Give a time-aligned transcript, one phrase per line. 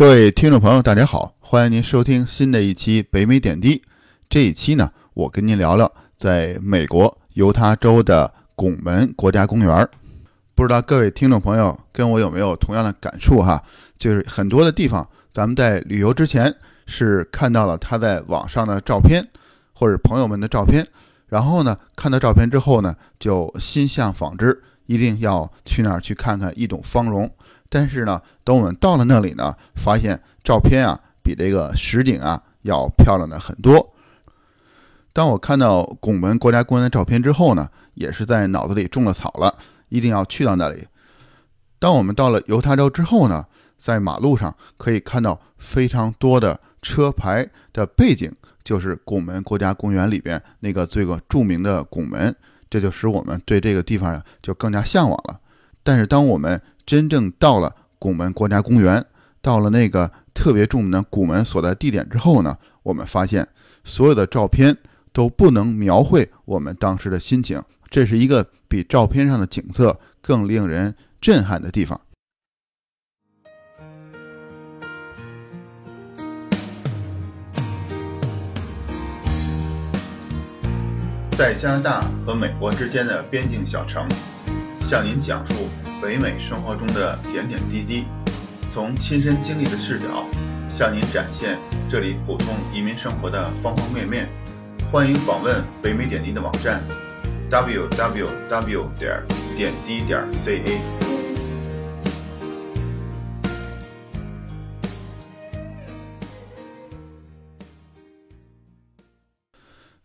[0.00, 3.82] 各位听众朋友，大家好，欢迎您收听新的一期北美点滴。
[4.30, 9.86] 这一期呢，我跟您聊聊在美国犹他州的拱门国家公园。
[10.54, 13.62] 不知道各位听众朋友跟我有没有同样的感触哈？
[13.98, 16.50] 就是很多的地方，咱们在旅游之前
[16.86, 19.22] 是看到了他在网上的照片，
[19.74, 20.86] 或者朋友们的照片，
[21.28, 27.30] 然后呢，看到照片之后呢，就心向往之，一定要去那儿去看看一睹芳容。
[27.70, 33.94] 但是呢，等我们到了那里呢，发现照片啊比这个实景啊要漂亮的很多。
[35.12, 39.56] 当我看到拱门国家公园的照片之后呢，也是在脑子里种了草了，
[39.88, 40.86] 一定要去到那里。
[41.78, 43.46] 当我们到了犹他州之后呢，
[43.78, 48.30] 在马路上可以看到非常多的车牌的背景，
[48.62, 52.34] 就是拱门国家公园里边那个最个著名的拱门，
[52.68, 55.40] 这就使我们对这个地方呀就更加向往了。
[55.82, 56.60] 但是当我们
[56.90, 59.06] 真正到了拱门国家公园，
[59.40, 63.46] 到了那个特别著名的拱门所在地点之后呢，我们发现
[63.84, 64.76] 所有的照片
[65.12, 67.62] 都不能描绘我们当时的心情。
[67.90, 72.00] 这是一个比照片上的景色更令人震撼的地方。
[81.38, 84.08] 在加拿大和美国之间的边境小城，
[84.88, 85.68] 向您讲述。
[86.00, 88.06] 北美生活中的点点滴滴，
[88.72, 90.24] 从亲身经历的视角
[90.74, 91.58] 向您展现
[91.90, 94.26] 这里普通移民生活的方方面面。
[94.90, 96.82] 欢迎访问北美点滴的网站
[97.50, 98.88] ：www.
[98.98, 99.22] 点
[99.58, 100.80] 点滴点 ca。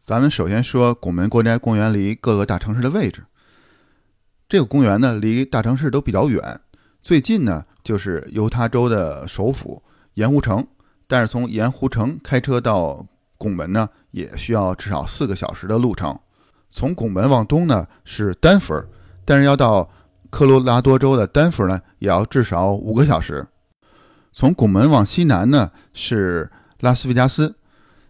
[0.04, 3.24] 咱们首先说拱门国家公园离各个大城市的位置。
[4.48, 6.60] 这个公园呢，离大城市都比较远，
[7.02, 9.82] 最近呢就是犹他州的首府
[10.14, 10.66] 盐湖城，
[11.08, 13.06] 但是从盐湖城开车到
[13.38, 16.18] 拱门呢，也需要至少四个小时的路程。
[16.70, 18.86] 从拱门往东呢是丹佛，
[19.24, 19.90] 但是要到
[20.30, 23.48] 科罗拉多州的丹佛呢，也要至少五个小时。
[24.32, 27.56] 从拱门往西南呢是拉斯维加斯，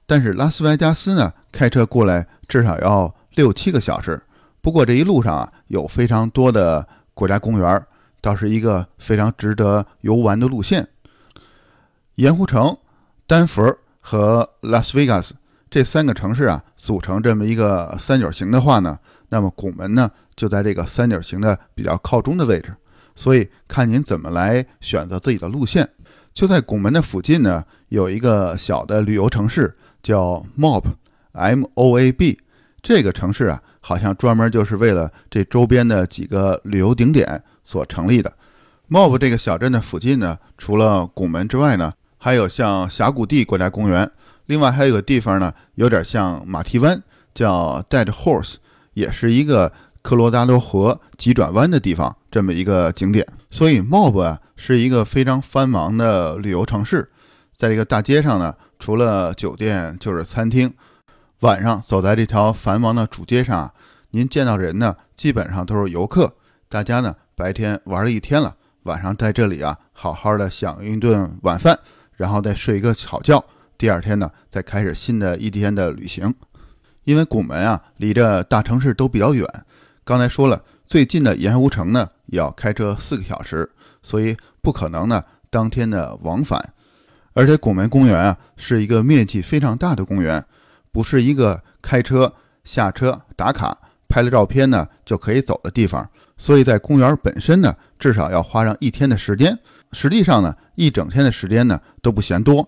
[0.06, 4.22] 但是拉斯维加斯呢开车过来至少要六七个小时。
[4.66, 7.86] 不过这一路上啊，有非常多的国家公园，
[8.20, 10.88] 倒是一个非常值得游玩的路线。
[12.16, 12.76] 盐湖城、
[13.28, 15.36] 丹佛和拉斯维加斯
[15.70, 18.98] 这三个城市啊，组成这么一个三角形的话呢，
[19.30, 22.74] 那么拱门呢就在这个三角形的比较靠中的位置。
[23.14, 25.88] 所以看您怎么来选择自己的路线。
[26.34, 32.40] 就在拱门的附近呢，有一个小的旅游城市叫 Moab，M-O-A-B。
[32.82, 33.62] 这个城市啊。
[33.88, 38.34] 好像专门就是为了这周边的几个旅游景点所成立的。
[38.90, 44.10] Mob 这个小镇的附近呢，除了拱门之外呢，还有像峡谷地国家公园。
[44.48, 47.00] 另外还有个地方呢，有点像马蹄湾，
[47.36, 48.56] 叫 Dead Horse，
[48.96, 49.72] 也是一个
[50.02, 53.24] 科罗拉多河急转弯的地方，这么一个景点。
[53.52, 57.08] 所以 Mob 啊，是一个非常繁忙的旅游城市。
[57.56, 60.74] 在这个大街上呢，除了酒店就是餐厅。
[61.42, 63.72] 晚上走在这条繁忙的主街上啊，
[64.16, 66.34] 您见到人呢，基本上都是游客。
[66.70, 71.78] 大家呢，白天玩了一天了，晚上在这里啊，好好的享一顿晚饭，
[72.14, 73.44] 然后再睡一个好觉。
[73.78, 76.34] 第二天呢，再开始新的一天的旅行。
[77.04, 79.46] 因为拱门啊，离着大城市都比较远。
[80.06, 83.70] 刚才说了，最近的盐湖城呢，也要开车四个小时，
[84.02, 86.74] 所以不可能呢当天的往返。
[87.34, 90.46] 而且拱门公园啊，是一个面积非常大的公园。
[90.94, 92.34] 不是一个开车
[92.64, 93.78] 下车打卡
[94.16, 99.60] 拍了照片呢就可以走的地方，所以在公园本身呢，至少要花上一天的时间。
[99.92, 102.66] 实际上呢，一整天的时间呢都不嫌多。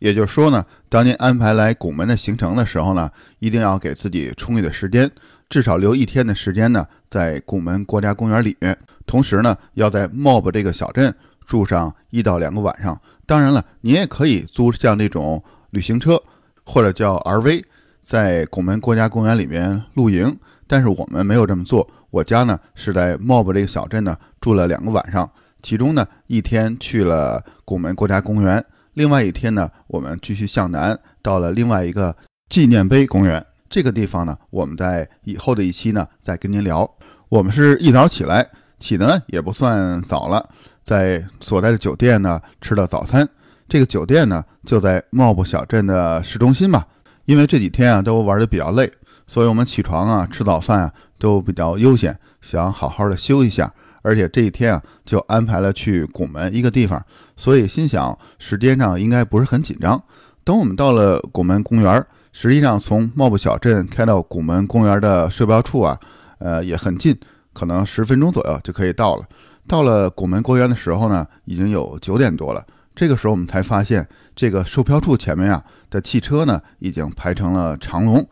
[0.00, 5.10] 也就是说呢，当您安排来拱门的行程的时候呢，一定要给自己充裕的时间，
[5.48, 8.76] 至少留一天的时间呢在拱门国家公园里面。
[9.06, 11.14] 同时呢，要在 Mob 这个小镇
[11.46, 13.00] 住上一到两个晚上。
[13.24, 16.22] 当然了，你也可以租像那种旅行车。
[16.64, 17.64] 或者叫 RV，
[18.02, 20.38] 在拱门国家公园里面露营，
[20.72, 21.86] 但是我们没有这么做。
[22.08, 25.30] 我家呢是在 Mob 这个小镇呢住了两个晚上，
[25.60, 28.64] 其中呢一天去了拱门国家公园，
[28.94, 32.16] 另外一天呢我们继续向南到了另外一个
[32.48, 33.44] 纪念碑公园。
[33.68, 36.90] 这个地方呢，我们在以后的一期呢再跟您聊。
[37.28, 38.48] 我们是一早起来，
[38.78, 40.48] 起的呢也不算早了，
[40.82, 43.28] 在所在的酒店呢吃了早餐。
[43.68, 46.86] 这个酒店呢，就在茂布小镇的市中心吧。
[47.26, 48.90] 因为这几天啊都玩的比较累，
[49.26, 53.72] 所以我们起床啊、吃早饭啊都比较悠闲，想好好的休一下。
[54.04, 57.00] 而且这一天啊就安排了去拱门一个地方，
[57.36, 60.02] 所以心想时间上应该不是很紧张。
[60.42, 65.96] 等我们到了拱门公园，实际上从茂布小镇开到拱门公园的售票处啊，
[66.38, 67.16] 呃也很近，
[67.52, 69.24] 可能十分钟左右就可以到了。
[69.68, 72.66] 到了拱门公园的时候呢，已经有九点多了。
[72.96, 74.04] 这个时候我们才发现，
[74.34, 78.28] 这个售票处前面啊的汽车呢已经排成了长龙，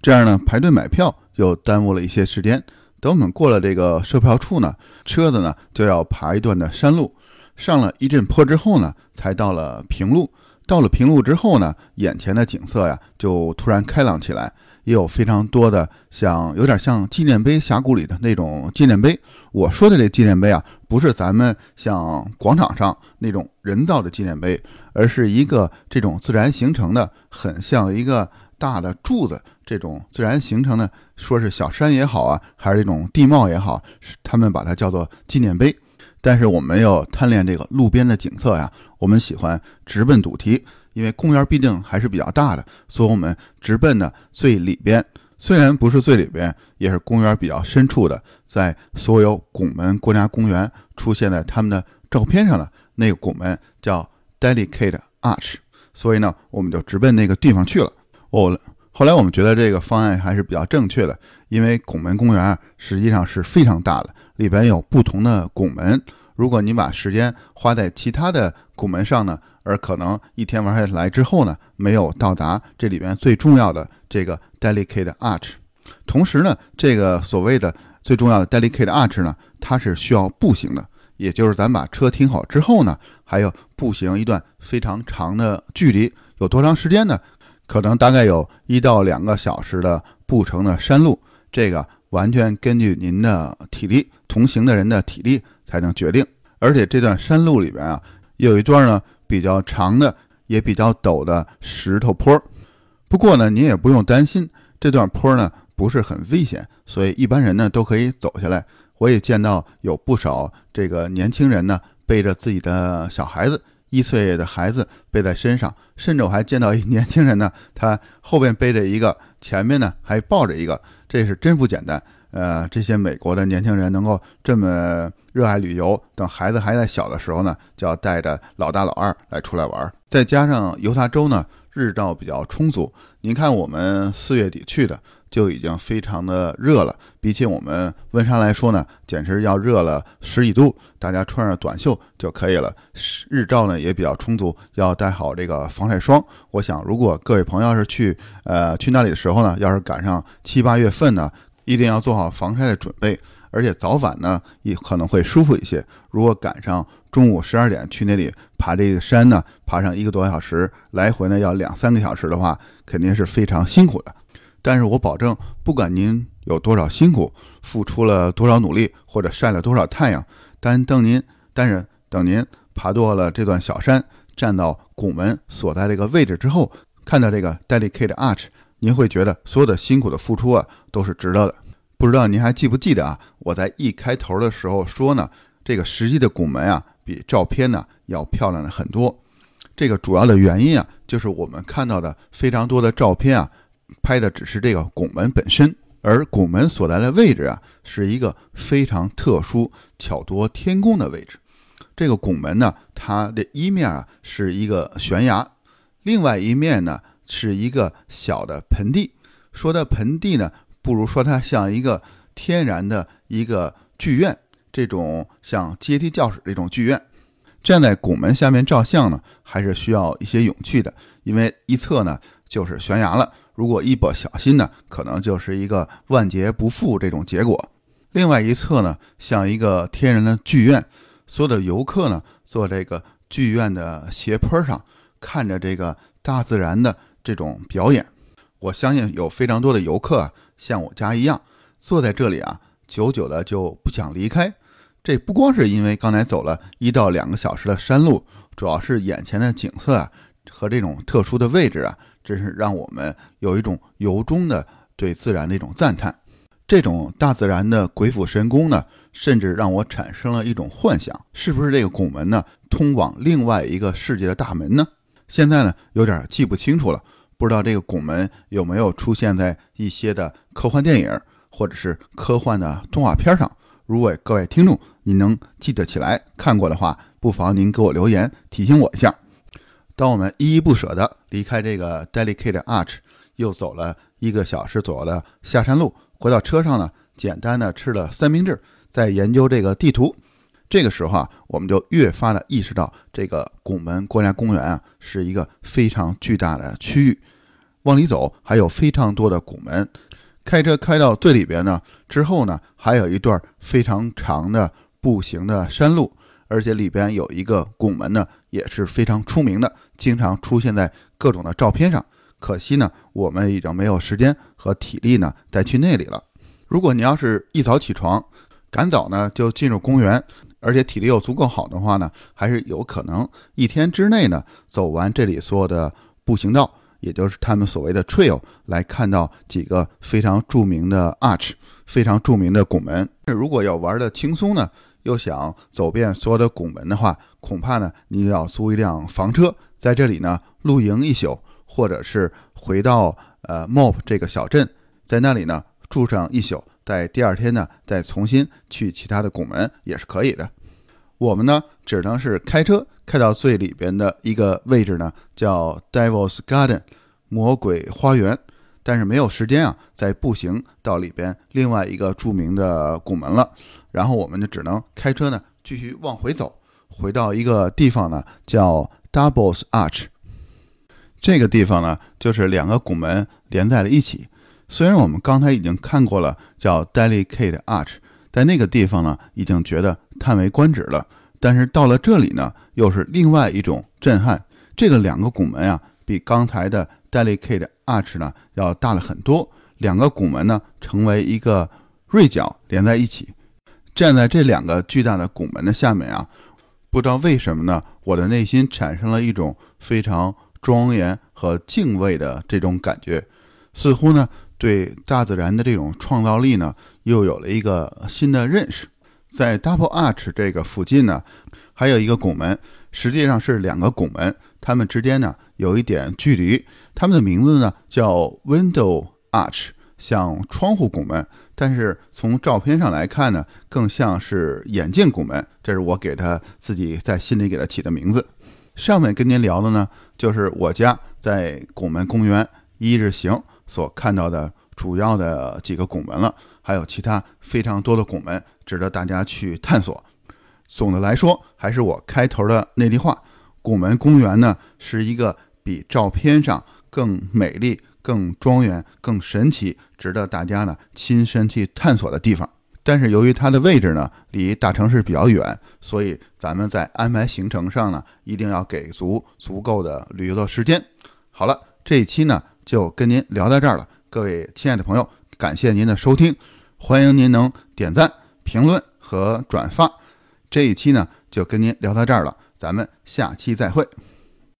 [0.00, 2.62] 这样呢排队买票又耽误了一些时间。
[3.00, 4.74] 等我们过了这个售票处呢，
[5.04, 7.14] 车子呢就要爬一段的山路，
[7.54, 10.30] 上了一阵坡之后呢，才到了平路。
[10.66, 14.52] 到了平路之后呢，眼前的景色呀就突然开朗起来，
[14.84, 19.18] 也有非常多的像有点像纪念碑峡谷里的那种纪念碑。
[19.52, 24.62] 我说的这纪念碑啊，不是咱们像广场上那种人造的纪念碑，
[24.92, 29.40] 而是一个这种自然形成的，很像一个大的柱子。
[29.64, 33.82] 这种自然形成的，说是小山也好啊，还是这种地貌也好，
[34.22, 35.76] 他们把它叫做纪念碑。
[36.20, 40.64] 但是我们要贪恋这个路边的景色呀，我们喜欢直奔主题，
[40.94, 45.04] 因为公园毕竟还是比较大的，所以我们直奔的最里边。
[45.38, 54.08] 虽然不是最里边，也是公园比较深处的，在所有拱门国家公园出现在他们的照片上的那个拱门叫
[54.40, 55.54] Delicate Arch，
[55.92, 57.92] 所以呢，我们就直奔那个地方去了。
[58.30, 58.58] 哦。
[58.90, 61.16] 后来我们觉得这个方案还是比较正确的，
[61.48, 66.02] 因为拱门公园实际上是非常大的，里边有不同的拱门。
[66.34, 75.50] 如果你把时间花在其他的拱门上呢，而可能一天玩下来之后呢，没有到达这里边最重要的这个 delicate arch。
[76.04, 77.72] 同时呢，这个所谓的
[78.02, 80.84] 最重要的 delicate arch 呢，它是需要步行的，
[81.18, 87.20] 也就是咱把车停好之后呢，还要步行一段非常长的距离，有多长时间呢？
[87.68, 91.20] 可能大概有一到两个小时的步程的山路，
[91.52, 96.26] 这个完全根据您的体力，同行的人的体力才能决定。
[96.58, 98.02] 而且这段山路里边啊，
[98.38, 100.16] 有一段呢比较长的，
[100.46, 102.42] 也比较陡的石头坡。
[103.06, 104.48] 不过呢，您也不用担心，
[104.80, 108.64] 这段坡呢不是很危险，所以一般人呢都可以走下来。
[108.96, 113.62] 我也见到有不少这个年轻人呢背着自己的小孩子。
[113.90, 122.02] 一岁的孩子背在身上，甚至我还见到一年轻人呢，他后边背着一个，前面呢还抱着一个，这是真不简单。
[122.30, 129.92] 呃，这些美国的年轻人能够这么热爱旅游，等孩子还在小的时候呢，就要带着老大老二来出来玩。
[130.08, 132.92] 再加上犹他州呢，日照比较充足。
[133.22, 135.00] 您看，我们四月底去的。
[135.30, 140.74] 就已经非常的热了，比起我们温莎来说呢，简直要热了十几度。
[140.98, 142.74] 大家穿上短袖就可以了。
[143.28, 146.22] 日照呢也比较充足，要带好这个防晒霜。
[146.50, 151.30] 我想，如果各位朋友要是去呃去那里的时候呢，要是赶上七八月份呢，
[151.64, 153.18] 一定要做好防晒的准备。
[153.50, 155.82] 而且早晚呢也可能会舒服一些。
[156.10, 164.14] 如果赶上中午十二点去那里爬这个山呢，爬上一个多小时，来回呢要两三个小时的话，肯定是非常辛苦的。
[164.62, 167.32] 但是我保证，不管您有多少辛苦，
[167.62, 170.24] 付出了多少努力，或者晒了多少太阳，
[170.60, 171.22] 但等您，
[171.52, 172.44] 但是等您
[172.74, 176.70] 爬过了这段小山，站到拱门所在这个位置之后，
[177.04, 178.46] 看到这个 delicate arch，
[178.80, 181.54] 您会觉得所有的辛苦的付出啊，都是值得的。
[181.96, 183.18] 不知道您还记不记得啊？
[183.40, 185.28] 我在一开头的时候说呢，
[185.64, 189.16] 这个实际的拱门啊，比照片呢要漂亮的很多。
[189.76, 193.50] 这个主要的原因啊，就是我们看到的非常多的照片啊。
[194.08, 201.38] 拍的只是这个拱门本身，而拱门所在的位置啊，是一个非常特殊、巧夺天工的位置。
[201.94, 205.46] 这个拱门呢，它的一面啊是一个悬崖，
[206.04, 209.12] 另外一面呢是一个小的盆地。
[209.52, 210.50] 说的盆地呢，
[210.80, 212.02] 不如说它像一个
[212.34, 214.34] 天然的一个剧院，
[214.72, 216.98] 这种像阶梯教室这种剧院。
[217.62, 223.30] 站在拱门下面照相呢，还是需要一些勇气的，因为一侧呢就是悬崖了。
[223.58, 227.70] 如果一不小心呢，可能就是一个万劫不复这种结果。
[228.12, 230.84] 另外一侧呢，像一个天然的剧院，
[231.26, 234.80] 所有的游客呢，坐这个剧院的斜坡上，
[235.18, 238.06] 看着这个大自然的这种表演。
[238.60, 241.40] 我相信有非常多的游客啊，像我家一样，
[241.80, 244.54] 坐在这里啊，久久的就不想离开。
[245.02, 248.24] 这不光是因为刚才走了一到两个小时的山路，
[248.54, 250.12] 主要是眼前的景色啊，
[250.50, 251.96] 和这种特殊的位置啊。
[252.24, 256.14] 真是让我们有一种由衷的对自然的一种赞叹，
[256.66, 264.86] 这种大自然的鬼斧神工呢，甚至让我产生了一种幻想：是不是这个拱门呢，通往另外一个世界的大门呢？
[265.26, 267.02] 现在呢，有点记不清楚了，
[267.38, 273.50] 不知道这个拱门有没有出现在一些的科幻电影或者是科幻的动画片上。
[273.86, 279.14] 如果各位听众您能记得起来看过的话，不妨您给我留言提醒我一下。
[279.98, 282.98] 当我们依依不舍地离开这个 Delicate Arch，
[283.34, 290.14] 又走了一个小时左右的下山路，回到车上呢，简单的吃了三明治，在研究这个地图。
[290.70, 297.18] 这个时候啊，我们就越发的意识到，这个拱门国家公园啊，是一个非常巨大的区域。
[297.82, 299.88] 往里走，还有非常多的拱门。
[300.44, 306.12] 开车开到最里边呢，之后呢，还有一段非常长的步行的山路，
[306.46, 312.02] 而且里边有一个拱门呢，也是非常出名的，经常出现在各种的照片上。
[312.38, 316.22] 可惜呢，我们已经没有时间和体力呢，再去那里了。
[316.68, 318.24] 如果你要是一早起床，
[318.70, 320.22] 赶早呢就进入公园，
[320.60, 325.92] 而且体力又足够好的话呢，还是有可能一天之内呢走完这里所有的
[326.24, 326.72] 步行道。
[327.00, 331.52] 也就是他们所谓的 trail 来看到几个非常著名的 arch，
[331.86, 333.08] 非常著名的拱门。
[333.26, 334.68] 如果要玩的轻松呢，
[335.04, 344.68] 又想走遍所有的拱门的话，恐怕呢你要租一辆房车，在这里呢露营一宿，或者是回到呃 Mop 这个小镇，
[345.06, 350.50] 在那里呢住上一宿，在第二天呢再重新去其他的拱门也是可以的。
[351.18, 352.86] 我们呢只能是开车。
[353.08, 356.82] 开到最里边的一个位置呢，叫 Devil's Garden，
[357.30, 358.38] 魔鬼花园。
[358.82, 363.50] 但是没有时间啊，再步行到里边另外一个著名的拱门了。
[363.92, 366.54] 然后我们就只能开车呢，继续往回走，
[366.90, 370.06] 回到一个地方呢，叫 Double's Arch。
[371.20, 374.28] 这个地方呢，就是两个拱门连在了一起。
[374.68, 377.94] 虽然我们刚才已经看过了叫 Delicate Arch，
[378.30, 381.06] 在那个地方呢，已经觉得叹为观止了。
[381.40, 384.44] 但是到了这里呢，又是另外一种震撼。
[384.76, 389.50] 这个两个拱门啊，比刚才的 Delicate Arch 呢要大了很多。
[389.78, 391.68] 两个拱门呢，成为一个
[392.08, 393.28] 锐角连在一起。
[393.94, 396.28] 站在这两个巨大的拱门的下面啊，
[396.90, 403.24] 不知道为什么呢，我的内心产生了一种非常庄严和敬畏的这种感觉，
[403.74, 408.88] 似乎呢，对大自然的这种创造力呢，又有了一个新的认识。
[409.28, 411.22] 在 Double Arch 这个附近呢，
[411.74, 412.58] 还有一个拱门，
[412.90, 416.64] 实际上是两个拱门，它们之间呢有一点距离。
[416.94, 419.68] 它们的名字呢叫 Window Arch，
[419.98, 421.26] 像窗户拱门，
[421.60, 425.44] 但是从照片上来看呢，更像是眼镜拱门。
[425.60, 428.24] 这是我给他自己在心里给他起的名字。
[428.76, 432.48] 上面跟您聊的呢，就是我家在拱门公园
[432.78, 436.32] 一日行所看到的主要的几个拱门了。
[436.62, 440.04] 还有其他非常多的拱门值得大家去探索。
[440.68, 443.20] 总的来说，还是我开头的那句话：
[443.62, 452.48] 拱门公园呢，是一个比照片上更美丽、更庄严、更神奇，值得大家呢亲身去探索的地方。
[452.82, 460.82] 但是由于它的位置呢离大城市比较远，所以咱们在安排行程上呢，一定要给足足够的旅游的时间。
[461.30, 466.34] 好了，这一期呢就跟您聊到这儿了，各位亲爱的朋友，感谢您的收听。
[466.78, 468.10] 欢迎您能点赞、
[468.42, 469.92] 评论和转发。
[470.48, 473.86] 这一期呢，就跟您聊到这儿了，咱们下期再会。